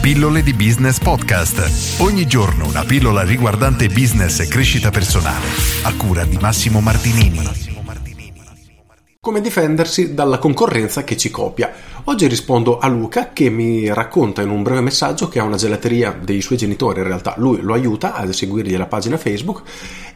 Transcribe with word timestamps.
Pillole 0.00 0.42
di 0.42 0.54
Business 0.54 1.00
Podcast. 1.00 2.00
Ogni 2.00 2.26
giorno 2.26 2.68
una 2.68 2.84
pillola 2.84 3.22
riguardante 3.22 3.88
business 3.88 4.38
e 4.38 4.46
crescita 4.46 4.90
personale. 4.90 5.44
A 5.82 5.94
cura 5.96 6.24
di 6.24 6.38
Massimo 6.40 6.80
Martinini. 6.80 7.42
Come 9.20 9.40
difendersi 9.40 10.14
dalla 10.14 10.38
concorrenza 10.38 11.02
che 11.02 11.16
ci 11.16 11.30
copia. 11.30 11.72
Oggi 12.04 12.26
rispondo 12.28 12.78
a 12.78 12.86
Luca 12.86 13.32
che 13.32 13.50
mi 13.50 13.92
racconta 13.92 14.40
in 14.40 14.48
un 14.48 14.62
breve 14.62 14.80
messaggio 14.80 15.28
che 15.28 15.40
ha 15.40 15.44
una 15.44 15.56
gelateria 15.56 16.12
dei 16.12 16.40
suoi 16.40 16.56
genitori, 16.56 17.00
in 17.00 17.06
realtà 17.06 17.34
lui 17.36 17.60
lo 17.60 17.74
aiuta 17.74 18.14
ad 18.14 18.30
seguirgli 18.30 18.76
la 18.76 18.86
pagina 18.86 19.18
Facebook 19.18 19.62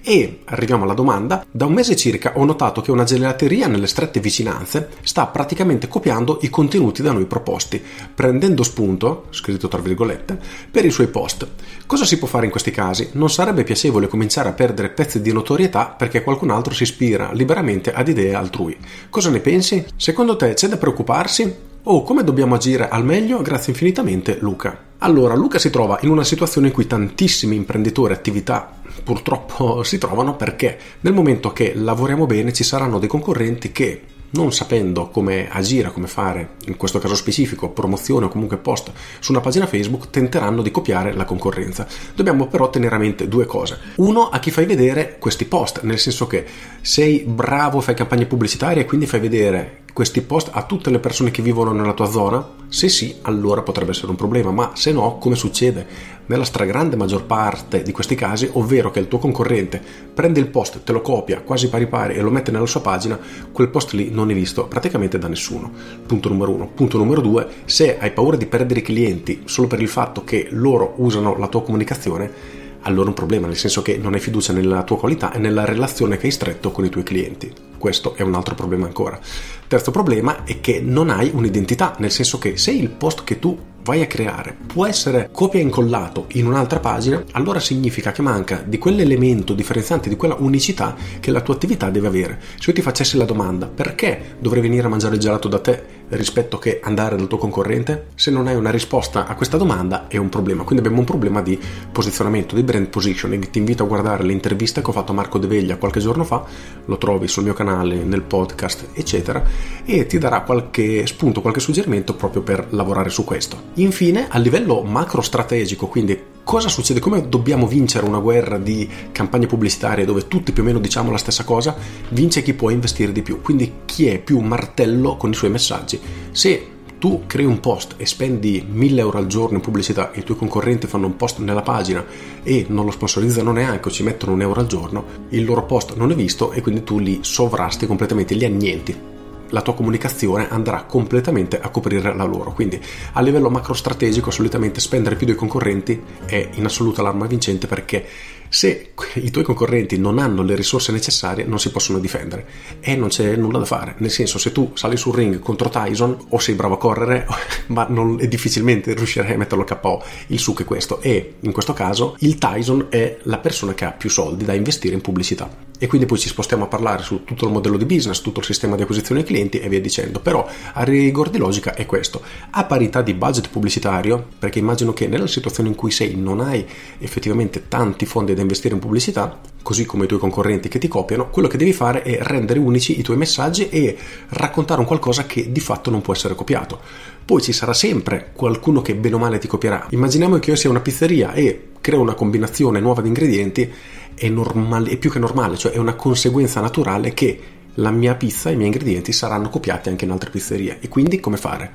e 0.04 0.40
arriviamo 0.46 0.84
alla 0.84 0.94
domanda, 0.94 1.44
da 1.50 1.66
un 1.66 1.72
mese 1.72 1.96
circa 1.96 2.32
ho 2.36 2.44
notato 2.44 2.80
che 2.80 2.90
una 2.90 3.04
gelateria 3.04 3.68
nelle 3.68 3.86
strette 3.86 4.20
vicinanze 4.20 4.90
sta 5.02 5.26
praticamente 5.26 5.88
copiando 5.88 6.38
i 6.42 6.50
contenuti 6.50 7.02
da 7.02 7.12
noi 7.12 7.26
proposti, 7.26 7.82
prendendo 8.14 8.62
spunto, 8.62 9.26
scritto 9.30 9.68
tra 9.68 9.80
virgolette, 9.80 10.38
per 10.70 10.84
i 10.84 10.90
suoi 10.90 11.06
post. 11.06 11.46
Cosa 11.86 12.04
si 12.04 12.18
può 12.18 12.26
fare 12.26 12.46
in 12.46 12.50
questi 12.50 12.70
casi? 12.70 13.10
Non 13.12 13.30
sarebbe 13.30 13.64
piacevole 13.64 14.08
cominciare 14.08 14.48
a 14.48 14.52
perdere 14.52 14.90
pezzi 14.90 15.20
di 15.20 15.32
notorietà 15.32 15.86
perché 15.86 16.22
qualcun 16.22 16.50
altro 16.50 16.74
si 16.74 16.82
ispira 16.82 17.30
liberamente 17.32 17.92
ad 17.92 18.08
idee 18.08 18.34
altrui. 18.34 18.76
Cosa 19.08 19.30
ne 19.30 19.40
pensi? 19.40 19.84
Secondo 19.96 20.36
te 20.36 20.54
c'è 20.54 20.68
da 20.68 20.76
preoccuparsi? 20.76 21.70
Oh, 21.84 22.02
come 22.04 22.22
dobbiamo 22.22 22.54
agire 22.54 22.88
al 22.88 23.04
meglio? 23.04 23.42
Grazie 23.42 23.72
infinitamente, 23.72 24.38
Luca. 24.40 24.90
Allora, 24.98 25.34
Luca 25.34 25.58
si 25.58 25.68
trova 25.68 25.98
in 26.02 26.10
una 26.10 26.22
situazione 26.22 26.68
in 26.68 26.72
cui 26.72 26.86
tantissimi 26.86 27.56
imprenditori 27.56 28.12
e 28.12 28.16
attività 28.16 28.81
purtroppo 29.02 29.82
si 29.84 29.98
trovano 29.98 30.36
perché 30.36 30.78
nel 31.00 31.12
momento 31.12 31.52
che 31.52 31.72
lavoriamo 31.74 32.26
bene 32.26 32.52
ci 32.52 32.64
saranno 32.64 32.98
dei 32.98 33.08
concorrenti 33.08 33.72
che 33.72 34.02
non 34.32 34.52
sapendo 34.52 35.08
come 35.08 35.48
agire, 35.50 35.92
come 35.92 36.06
fare, 36.06 36.54
in 36.66 36.76
questo 36.76 36.98
caso 36.98 37.14
specifico, 37.14 37.70
promozione 37.70 38.26
o 38.26 38.28
comunque 38.28 38.56
post 38.56 38.90
su 39.18 39.32
una 39.32 39.40
pagina 39.40 39.66
Facebook, 39.66 40.10
tenteranno 40.10 40.62
di 40.62 40.70
copiare 40.70 41.12
la 41.12 41.24
concorrenza. 41.24 41.86
Dobbiamo 42.14 42.46
però 42.46 42.70
tenere 42.70 42.94
a 42.94 42.98
mente 42.98 43.28
due 43.28 43.46
cose. 43.46 43.78
Uno, 43.96 44.28
a 44.28 44.38
chi 44.38 44.50
fai 44.50 44.64
vedere 44.64 45.16
questi 45.18 45.44
post, 45.44 45.82
nel 45.82 45.98
senso 45.98 46.26
che 46.26 46.46
sei 46.80 47.24
bravo, 47.26 47.80
fai 47.80 47.94
campagne 47.94 48.26
pubblicitarie 48.26 48.82
e 48.82 48.86
quindi 48.86 49.06
fai 49.06 49.20
vedere 49.20 49.81
questi 49.92 50.22
post 50.22 50.48
a 50.52 50.62
tutte 50.62 50.90
le 50.90 50.98
persone 50.98 51.30
che 51.30 51.42
vivono 51.42 51.72
nella 51.72 51.92
tua 51.92 52.10
zona? 52.10 52.60
Se 52.68 52.88
sì, 52.88 53.16
allora 53.22 53.60
potrebbe 53.60 53.90
essere 53.90 54.08
un 54.08 54.16
problema, 54.16 54.50
ma 54.50 54.70
se 54.74 54.90
no, 54.90 55.18
come 55.18 55.34
succede 55.34 55.86
nella 56.26 56.44
stragrande 56.44 56.96
maggior 56.96 57.24
parte 57.24 57.82
di 57.82 57.92
questi 57.92 58.14
casi, 58.14 58.48
ovvero 58.52 58.90
che 58.90 59.00
il 59.00 59.08
tuo 59.08 59.18
concorrente 59.18 59.82
prende 60.14 60.40
il 60.40 60.48
post, 60.48 60.82
te 60.82 60.92
lo 60.92 61.02
copia 61.02 61.42
quasi 61.42 61.68
pari 61.68 61.86
pari 61.86 62.14
e 62.14 62.22
lo 62.22 62.30
mette 62.30 62.50
nella 62.50 62.64
sua 62.64 62.80
pagina, 62.80 63.18
quel 63.52 63.68
post 63.68 63.92
lì 63.92 64.10
non 64.10 64.30
è 64.30 64.34
visto 64.34 64.66
praticamente 64.66 65.18
da 65.18 65.28
nessuno. 65.28 65.70
Punto 66.06 66.30
numero 66.30 66.52
uno. 66.52 66.70
Punto 66.74 66.96
numero 66.96 67.20
due, 67.20 67.46
se 67.66 67.98
hai 67.98 68.12
paura 68.12 68.38
di 68.38 68.46
perdere 68.46 68.80
i 68.80 68.84
clienti 68.84 69.42
solo 69.44 69.66
per 69.66 69.82
il 69.82 69.88
fatto 69.88 70.24
che 70.24 70.46
loro 70.50 70.94
usano 70.96 71.36
la 71.36 71.48
tua 71.48 71.62
comunicazione, 71.62 72.60
allora 72.82 73.08
un 73.08 73.14
problema, 73.14 73.46
nel 73.46 73.56
senso 73.56 73.82
che 73.82 73.96
non 73.96 74.14
hai 74.14 74.20
fiducia 74.20 74.52
nella 74.52 74.82
tua 74.82 74.98
qualità 74.98 75.32
e 75.32 75.38
nella 75.38 75.64
relazione 75.64 76.16
che 76.16 76.26
hai 76.26 76.32
stretto 76.32 76.70
con 76.70 76.84
i 76.84 76.88
tuoi 76.88 77.04
clienti. 77.04 77.52
Questo 77.78 78.14
è 78.14 78.22
un 78.22 78.34
altro 78.34 78.54
problema 78.54 78.86
ancora. 78.86 79.18
Terzo 79.66 79.90
problema 79.90 80.44
è 80.44 80.60
che 80.60 80.80
non 80.80 81.10
hai 81.10 81.30
un'identità, 81.32 81.94
nel 81.98 82.10
senso 82.10 82.38
che 82.38 82.56
se 82.56 82.70
il 82.70 82.90
post 82.90 83.24
che 83.24 83.38
tu 83.38 83.58
vai 83.82 84.00
a 84.00 84.06
creare 84.06 84.56
può 84.66 84.86
essere 84.86 85.28
copia 85.32 85.58
e 85.58 85.64
incollato 85.64 86.26
in 86.32 86.46
un'altra 86.46 86.78
pagina, 86.78 87.24
allora 87.32 87.58
significa 87.58 88.12
che 88.12 88.22
manca 88.22 88.62
di 88.64 88.78
quell'elemento 88.78 89.54
differenziante, 89.54 90.08
di 90.08 90.16
quella 90.16 90.36
unicità 90.38 90.94
che 91.18 91.30
la 91.30 91.40
tua 91.40 91.54
attività 91.54 91.90
deve 91.90 92.06
avere. 92.06 92.40
Se 92.58 92.70
io 92.70 92.74
ti 92.74 92.82
facessi 92.82 93.16
la 93.16 93.24
domanda 93.24 93.66
perché 93.66 94.36
dovrei 94.38 94.62
venire 94.62 94.86
a 94.86 94.90
mangiare 94.90 95.14
il 95.14 95.20
gelato 95.20 95.48
da 95.48 95.58
te 95.58 96.00
rispetto 96.16 96.58
che 96.58 96.80
andare 96.82 97.16
dal 97.16 97.26
tuo 97.26 97.38
concorrente, 97.38 98.06
se 98.14 98.30
non 98.30 98.46
hai 98.46 98.54
una 98.54 98.70
risposta 98.70 99.26
a 99.26 99.34
questa 99.34 99.56
domanda 99.56 100.08
è 100.08 100.16
un 100.16 100.28
problema. 100.28 100.62
Quindi 100.62 100.84
abbiamo 100.84 101.00
un 101.00 101.06
problema 101.06 101.42
di 101.42 101.58
posizionamento, 101.90 102.54
di 102.54 102.62
brand 102.62 102.88
positioning. 102.88 103.50
Ti 103.50 103.58
invito 103.58 103.84
a 103.84 103.86
guardare 103.86 104.22
l'intervista 104.24 104.80
che 104.80 104.90
ho 104.90 104.92
fatto 104.92 105.12
a 105.12 105.14
Marco 105.14 105.38
De 105.38 105.46
Veglia 105.46 105.76
qualche 105.76 106.00
giorno 106.00 106.24
fa, 106.24 106.44
lo 106.84 106.98
trovi 106.98 107.28
sul 107.28 107.44
mio 107.44 107.54
canale, 107.54 108.02
nel 108.02 108.22
podcast, 108.22 108.88
eccetera, 108.92 109.42
e 109.84 110.06
ti 110.06 110.18
darà 110.18 110.42
qualche 110.42 111.06
spunto, 111.06 111.40
qualche 111.40 111.60
suggerimento 111.60 112.14
proprio 112.14 112.42
per 112.42 112.68
lavorare 112.70 113.10
su 113.10 113.24
questo. 113.24 113.70
Infine, 113.74 114.26
a 114.28 114.38
livello 114.38 114.82
macro 114.82 115.22
strategico, 115.22 115.86
quindi 115.86 116.31
cosa 116.44 116.68
succede? 116.68 117.00
Come 117.00 117.28
dobbiamo 117.28 117.66
vincere 117.66 118.06
una 118.06 118.18
guerra 118.18 118.58
di 118.58 118.88
campagne 119.12 119.46
pubblicitarie 119.46 120.04
dove 120.04 120.28
tutti 120.28 120.52
più 120.52 120.62
o 120.62 120.66
meno 120.66 120.78
diciamo 120.78 121.10
la 121.10 121.18
stessa 121.18 121.44
cosa? 121.44 121.76
Vince 122.10 122.42
chi 122.42 122.54
può 122.54 122.70
investire 122.70 123.12
di 123.12 123.22
più, 123.22 123.40
quindi 123.40 123.72
chi 123.84 124.06
è 124.06 124.18
più 124.18 124.38
martello 124.40 125.16
con 125.16 125.30
i 125.30 125.34
suoi 125.34 125.50
messaggi. 125.50 126.00
Se 126.30 126.66
tu 126.98 127.24
crei 127.26 127.46
un 127.46 127.58
post 127.58 127.94
e 127.96 128.06
spendi 128.06 128.64
1000 128.68 129.00
euro 129.00 129.18
al 129.18 129.26
giorno 129.26 129.56
in 129.56 129.62
pubblicità 129.62 130.12
e 130.12 130.20
i 130.20 130.22
tuoi 130.22 130.38
concorrenti 130.38 130.86
fanno 130.86 131.06
un 131.06 131.16
post 131.16 131.38
nella 131.38 131.62
pagina 131.62 132.04
e 132.44 132.66
non 132.68 132.84
lo 132.84 132.92
sponsorizzano 132.92 133.50
neanche 133.50 133.88
o 133.88 133.90
ci 133.90 134.04
mettono 134.04 134.32
un 134.32 134.42
euro 134.42 134.60
al 134.60 134.66
giorno, 134.66 135.04
il 135.30 135.44
loro 135.44 135.64
post 135.64 135.96
non 135.96 136.12
è 136.12 136.14
visto 136.14 136.52
e 136.52 136.60
quindi 136.60 136.84
tu 136.84 137.00
li 137.00 137.18
sovrasti 137.22 137.86
completamente, 137.86 138.34
li 138.34 138.44
annienti 138.44 139.10
la 139.52 139.62
tua 139.62 139.74
comunicazione 139.74 140.48
andrà 140.50 140.82
completamente 140.82 141.60
a 141.60 141.68
coprire 141.70 142.14
la 142.14 142.24
loro. 142.24 142.52
Quindi 142.52 142.80
a 143.12 143.20
livello 143.20 143.48
macro 143.48 143.74
strategico 143.74 144.30
solitamente 144.30 144.80
spendere 144.80 145.16
più 145.16 145.26
dei 145.26 145.34
concorrenti 145.34 146.02
è 146.26 146.50
in 146.54 146.64
assoluta 146.64 147.02
l'arma 147.02 147.26
vincente 147.26 147.66
perché 147.66 148.06
se 148.52 148.90
i 149.14 149.30
tuoi 149.30 149.44
concorrenti 149.44 149.96
non 149.96 150.18
hanno 150.18 150.42
le 150.42 150.54
risorse 150.54 150.92
necessarie 150.92 151.46
non 151.46 151.58
si 151.58 151.70
possono 151.70 151.98
difendere 151.98 152.46
e 152.80 152.94
non 152.96 153.08
c'è 153.08 153.34
nulla 153.34 153.58
da 153.58 153.64
fare. 153.64 153.94
Nel 153.96 154.10
senso 154.10 154.36
se 154.36 154.52
tu 154.52 154.72
sali 154.74 154.98
sul 154.98 155.14
ring 155.14 155.38
contro 155.38 155.70
Tyson 155.70 156.26
o 156.28 156.38
sei 156.38 156.54
bravo 156.54 156.74
a 156.74 156.78
correre 156.78 157.26
ma 157.68 157.86
non, 157.88 158.16
difficilmente 158.28 158.92
riuscirai 158.92 159.32
a 159.32 159.38
metterlo 159.38 159.64
a 159.66 159.74
KO. 159.74 160.04
Il 160.26 160.38
succo 160.38 160.60
è 160.60 160.64
questo 160.66 161.00
e 161.00 161.36
in 161.40 161.50
questo 161.52 161.72
caso 161.72 162.14
il 162.18 162.36
Tyson 162.36 162.88
è 162.90 163.16
la 163.22 163.38
persona 163.38 163.72
che 163.72 163.86
ha 163.86 163.92
più 163.92 164.10
soldi 164.10 164.44
da 164.44 164.52
investire 164.52 164.94
in 164.94 165.00
pubblicità 165.00 165.70
e 165.82 165.88
quindi 165.88 166.06
poi 166.06 166.16
ci 166.16 166.28
spostiamo 166.28 166.62
a 166.62 166.68
parlare 166.68 167.02
su 167.02 167.24
tutto 167.24 167.46
il 167.46 167.50
modello 167.50 167.76
di 167.76 167.84
business, 167.86 168.20
tutto 168.20 168.38
il 168.38 168.44
sistema 168.44 168.76
di 168.76 168.82
acquisizione 168.82 169.24
clienti 169.24 169.58
e 169.58 169.68
via 169.68 169.80
dicendo. 169.80 170.20
Però 170.20 170.48
a 170.74 170.84
rigor 170.84 171.28
di 171.28 171.38
logica 171.38 171.74
è 171.74 171.86
questo. 171.86 172.22
A 172.50 172.62
parità 172.66 173.02
di 173.02 173.14
budget 173.14 173.48
pubblicitario, 173.48 174.24
perché 174.38 174.60
immagino 174.60 174.92
che 174.92 175.08
nella 175.08 175.26
situazione 175.26 175.70
in 175.70 175.74
cui 175.74 175.90
sei 175.90 176.14
non 176.14 176.38
hai 176.38 176.64
effettivamente 176.98 177.66
tanti 177.66 178.06
fondi 178.06 178.32
da 178.32 178.41
investire 178.42 178.74
in 178.74 178.80
pubblicità, 178.80 179.40
così 179.62 179.84
come 179.86 180.04
i 180.04 180.06
tuoi 180.06 180.20
concorrenti 180.20 180.68
che 180.68 180.78
ti 180.78 180.88
copiano, 180.88 181.30
quello 181.30 181.48
che 181.48 181.56
devi 181.56 181.72
fare 181.72 182.02
è 182.02 182.18
rendere 182.20 182.58
unici 182.58 182.98
i 182.98 183.02
tuoi 183.02 183.16
messaggi 183.16 183.68
e 183.68 183.96
raccontare 184.30 184.80
un 184.80 184.86
qualcosa 184.86 185.24
che 185.24 185.50
di 185.50 185.60
fatto 185.60 185.90
non 185.90 186.02
può 186.02 186.12
essere 186.12 186.34
copiato. 186.34 186.80
Poi 187.24 187.40
ci 187.40 187.52
sarà 187.52 187.72
sempre 187.72 188.30
qualcuno 188.34 188.82
che 188.82 188.94
bene 188.94 189.14
o 189.14 189.18
male 189.18 189.38
ti 189.38 189.46
copierà. 189.48 189.86
Immaginiamo 189.90 190.38
che 190.38 190.50
io 190.50 190.56
sia 190.56 190.70
una 190.70 190.80
pizzeria 190.80 191.32
e 191.32 191.68
creo 191.80 192.00
una 192.00 192.14
combinazione 192.14 192.80
nuova 192.80 193.00
di 193.00 193.08
ingredienti 193.08 193.70
è, 194.14 194.28
normale, 194.28 194.90
è 194.90 194.96
più 194.96 195.10
che 195.10 195.18
normale, 195.18 195.56
cioè 195.56 195.72
è 195.72 195.78
una 195.78 195.94
conseguenza 195.94 196.60
naturale 196.60 197.14
che 197.14 197.40
la 197.76 197.90
mia 197.90 198.14
pizza 198.14 198.50
e 198.50 198.52
i 198.52 198.56
miei 198.56 198.68
ingredienti 198.68 199.12
saranno 199.12 199.48
copiati 199.48 199.88
anche 199.88 200.04
in 200.04 200.10
altre 200.10 200.30
pizzerie. 200.30 200.78
E 200.80 200.88
quindi 200.88 201.20
come 201.20 201.36
fare? 201.36 201.72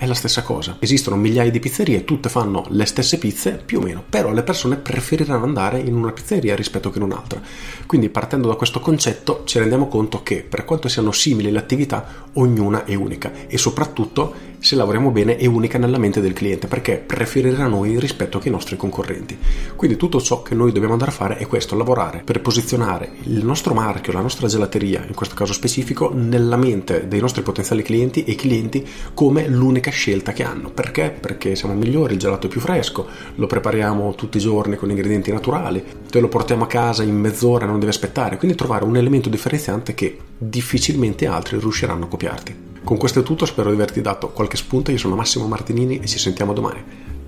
È 0.00 0.06
la 0.06 0.14
stessa 0.14 0.42
cosa. 0.42 0.76
Esistono 0.78 1.16
migliaia 1.16 1.50
di 1.50 1.58
pizzerie, 1.58 2.04
tutte 2.04 2.28
fanno 2.28 2.64
le 2.68 2.84
stesse 2.84 3.18
pizze, 3.18 3.60
più 3.64 3.80
o 3.80 3.82
meno, 3.82 4.04
però 4.08 4.30
le 4.30 4.44
persone 4.44 4.76
preferiranno 4.76 5.42
andare 5.42 5.80
in 5.80 5.96
una 5.96 6.12
pizzeria 6.12 6.54
rispetto 6.54 6.90
che 6.90 6.98
in 6.98 7.02
un'altra. 7.02 7.42
Quindi 7.84 8.08
partendo 8.08 8.46
da 8.46 8.54
questo 8.54 8.78
concetto 8.78 9.42
ci 9.44 9.58
rendiamo 9.58 9.88
conto 9.88 10.22
che 10.22 10.46
per 10.48 10.64
quanto 10.64 10.86
siano 10.86 11.10
simili 11.10 11.50
le 11.50 11.58
attività, 11.58 12.26
ognuna 12.34 12.84
è 12.84 12.94
unica 12.94 13.32
e 13.48 13.58
soprattutto 13.58 14.32
se 14.60 14.74
lavoriamo 14.74 15.10
bene 15.10 15.36
è 15.36 15.46
unica 15.46 15.78
nella 15.78 15.98
mente 15.98 16.20
del 16.20 16.32
cliente 16.32 16.66
perché 16.66 16.96
preferirà 16.96 17.66
noi 17.68 17.98
rispetto 17.98 18.38
che 18.38 18.48
i 18.48 18.50
nostri 18.50 18.76
concorrenti. 18.76 19.38
Quindi 19.76 19.96
tutto 19.96 20.20
ciò 20.20 20.42
che 20.42 20.54
noi 20.54 20.72
dobbiamo 20.72 20.94
andare 20.94 21.10
a 21.10 21.14
fare 21.14 21.36
è 21.36 21.46
questo, 21.46 21.76
lavorare 21.76 22.22
per 22.24 22.40
posizionare 22.40 23.12
il 23.22 23.44
nostro 23.44 23.72
marchio, 23.74 24.12
la 24.12 24.20
nostra 24.20 24.48
gelateria, 24.48 25.04
in 25.06 25.14
questo 25.14 25.34
caso 25.34 25.52
specifico, 25.52 26.12
nella 26.12 26.56
mente 26.56 27.06
dei 27.06 27.20
nostri 27.20 27.42
potenziali 27.42 27.82
clienti 27.82 28.24
e 28.24 28.34
clienti 28.34 28.86
come 29.14 29.48
l'unica 29.48 29.90
scelta 29.90 30.32
che 30.32 30.42
hanno. 30.42 30.70
Perché? 30.70 31.10
Perché 31.10 31.54
siamo 31.54 31.74
migliori, 31.74 32.14
il 32.14 32.18
gelato 32.18 32.46
è 32.46 32.50
più 32.50 32.60
fresco, 32.60 33.06
lo 33.36 33.46
prepariamo 33.46 34.14
tutti 34.14 34.38
i 34.38 34.40
giorni 34.40 34.76
con 34.76 34.90
ingredienti 34.90 35.32
naturali, 35.32 35.84
te 36.10 36.20
lo 36.20 36.28
portiamo 36.28 36.64
a 36.64 36.68
casa 36.68 37.02
in 37.02 37.16
mezz'ora, 37.16 37.66
non 37.66 37.78
devi 37.78 37.90
aspettare, 37.90 38.36
quindi 38.36 38.56
trovare 38.56 38.84
un 38.84 38.96
elemento 38.96 39.28
differenziante 39.28 39.94
che 39.94 40.18
difficilmente 40.36 41.26
altri 41.26 41.58
riusciranno 41.58 42.04
a 42.04 42.08
copiarti. 42.08 42.67
Con 42.88 42.96
questo 42.96 43.20
è 43.20 43.22
tutto, 43.22 43.44
spero 43.44 43.68
di 43.68 43.74
averti 43.74 44.00
dato 44.00 44.30
qualche 44.30 44.56
spunto. 44.56 44.90
Io 44.90 44.96
sono 44.96 45.14
Massimo 45.14 45.46
Martinini 45.46 45.98
e 45.98 46.06
ci 46.06 46.18
sentiamo 46.18 46.54
domani. 46.54 46.82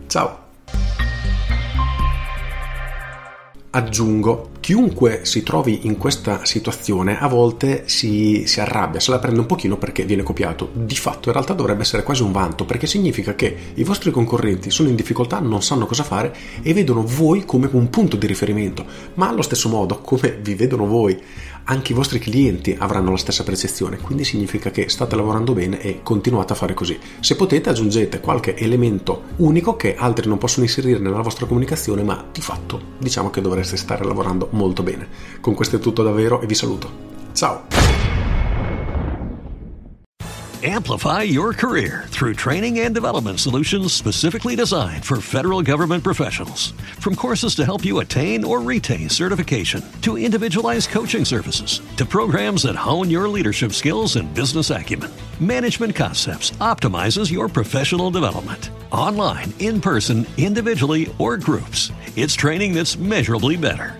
Ciao! 0.06 0.38
Aggiungo, 3.68 4.52
chiunque 4.70 5.22
si 5.24 5.42
trovi 5.42 5.80
in 5.88 5.96
questa 5.96 6.44
situazione 6.44 7.18
a 7.18 7.26
volte 7.26 7.88
si, 7.88 8.44
si, 8.46 8.60
arrabbia, 8.60 9.00
se 9.00 9.10
la 9.10 9.18
prende 9.18 9.40
un 9.40 9.46
pochino 9.46 9.76
perché 9.76 10.04
viene 10.04 10.22
copiato. 10.22 10.70
Di 10.72 10.94
fatto 10.94 11.26
in 11.26 11.34
realtà 11.34 11.54
dovrebbe 11.54 11.82
essere 11.82 12.04
quasi 12.04 12.22
un 12.22 12.30
vanto 12.30 12.64
perché 12.64 12.86
significa 12.86 13.34
che 13.34 13.56
i 13.74 13.82
vostri 13.82 14.12
concorrenti 14.12 14.70
sono 14.70 14.88
in 14.88 14.94
difficoltà, 14.94 15.40
non 15.40 15.60
sanno 15.60 15.86
cosa 15.86 16.04
fare 16.04 16.32
e 16.62 16.72
vedono 16.72 17.02
voi 17.04 17.44
come 17.44 17.68
un 17.72 17.90
punto 17.90 18.14
di 18.14 18.28
riferimento, 18.28 18.86
ma 19.14 19.28
allo 19.28 19.42
stesso 19.42 19.68
modo 19.68 19.98
come 20.02 20.38
vi 20.40 20.54
vedono 20.54 20.86
voi 20.86 21.20
anche 21.64 21.92
i 21.92 21.94
vostri 21.94 22.18
clienti 22.18 22.74
avranno 22.78 23.10
la 23.10 23.16
stessa 23.16 23.44
percezione, 23.44 23.98
quindi 23.98 24.24
significa 24.24 24.70
che 24.70 24.88
state 24.88 25.14
lavorando 25.14 25.52
bene 25.52 25.80
e 25.80 26.00
continuate 26.02 26.52
a 26.52 26.56
fare 26.56 26.74
così. 26.74 26.98
Se 27.20 27.36
potete 27.36 27.68
aggiungete 27.68 28.20
qualche 28.20 28.56
elemento 28.56 29.22
unico 29.36 29.76
che 29.76 29.94
altri 29.94 30.28
non 30.28 30.38
possono 30.38 30.64
inserire 30.64 30.98
nella 30.98 31.20
vostra 31.20 31.46
comunicazione, 31.46 32.02
ma 32.02 32.24
di 32.32 32.40
fatto 32.40 32.80
diciamo 32.98 33.30
che 33.30 33.40
dovreste 33.40 33.76
stare 33.76 34.04
lavorando 34.04 34.48
molto 34.60 34.82
bene. 34.82 35.08
Con 35.40 35.54
questo 35.54 35.76
è 35.76 35.78
tutto 35.78 36.02
davvero 36.02 36.40
e 36.40 36.46
vi 36.46 36.54
saluto. 36.54 36.90
Ciao! 37.32 37.80
Amplify 40.62 41.22
your 41.22 41.54
career 41.54 42.04
through 42.08 42.34
training 42.34 42.80
and 42.80 42.94
development 42.94 43.40
solutions 43.40 43.94
specifically 43.94 44.54
designed 44.54 45.02
for 45.06 45.22
federal 45.22 45.62
government 45.62 46.04
professionals. 46.04 46.72
From 46.98 47.16
courses 47.16 47.54
to 47.54 47.64
help 47.64 47.82
you 47.82 48.00
attain 48.00 48.44
or 48.44 48.60
retain 48.60 49.08
certification, 49.08 49.82
to 50.02 50.18
individualized 50.18 50.90
coaching 50.90 51.24
services, 51.24 51.80
to 51.96 52.04
programs 52.04 52.64
that 52.64 52.76
hone 52.76 53.08
your 53.08 53.26
leadership 53.26 53.72
skills 53.72 54.16
and 54.16 54.34
business 54.34 54.68
acumen, 54.68 55.10
Management 55.40 55.96
Concepts 55.96 56.50
optimizes 56.60 57.32
your 57.32 57.48
professional 57.48 58.10
development. 58.10 58.68
Online, 58.92 59.50
in 59.60 59.80
person, 59.80 60.26
individually, 60.36 61.10
or 61.18 61.38
groups, 61.38 61.90
it's 62.16 62.34
training 62.34 62.74
that's 62.74 62.98
measurably 62.98 63.56
better. 63.56 63.99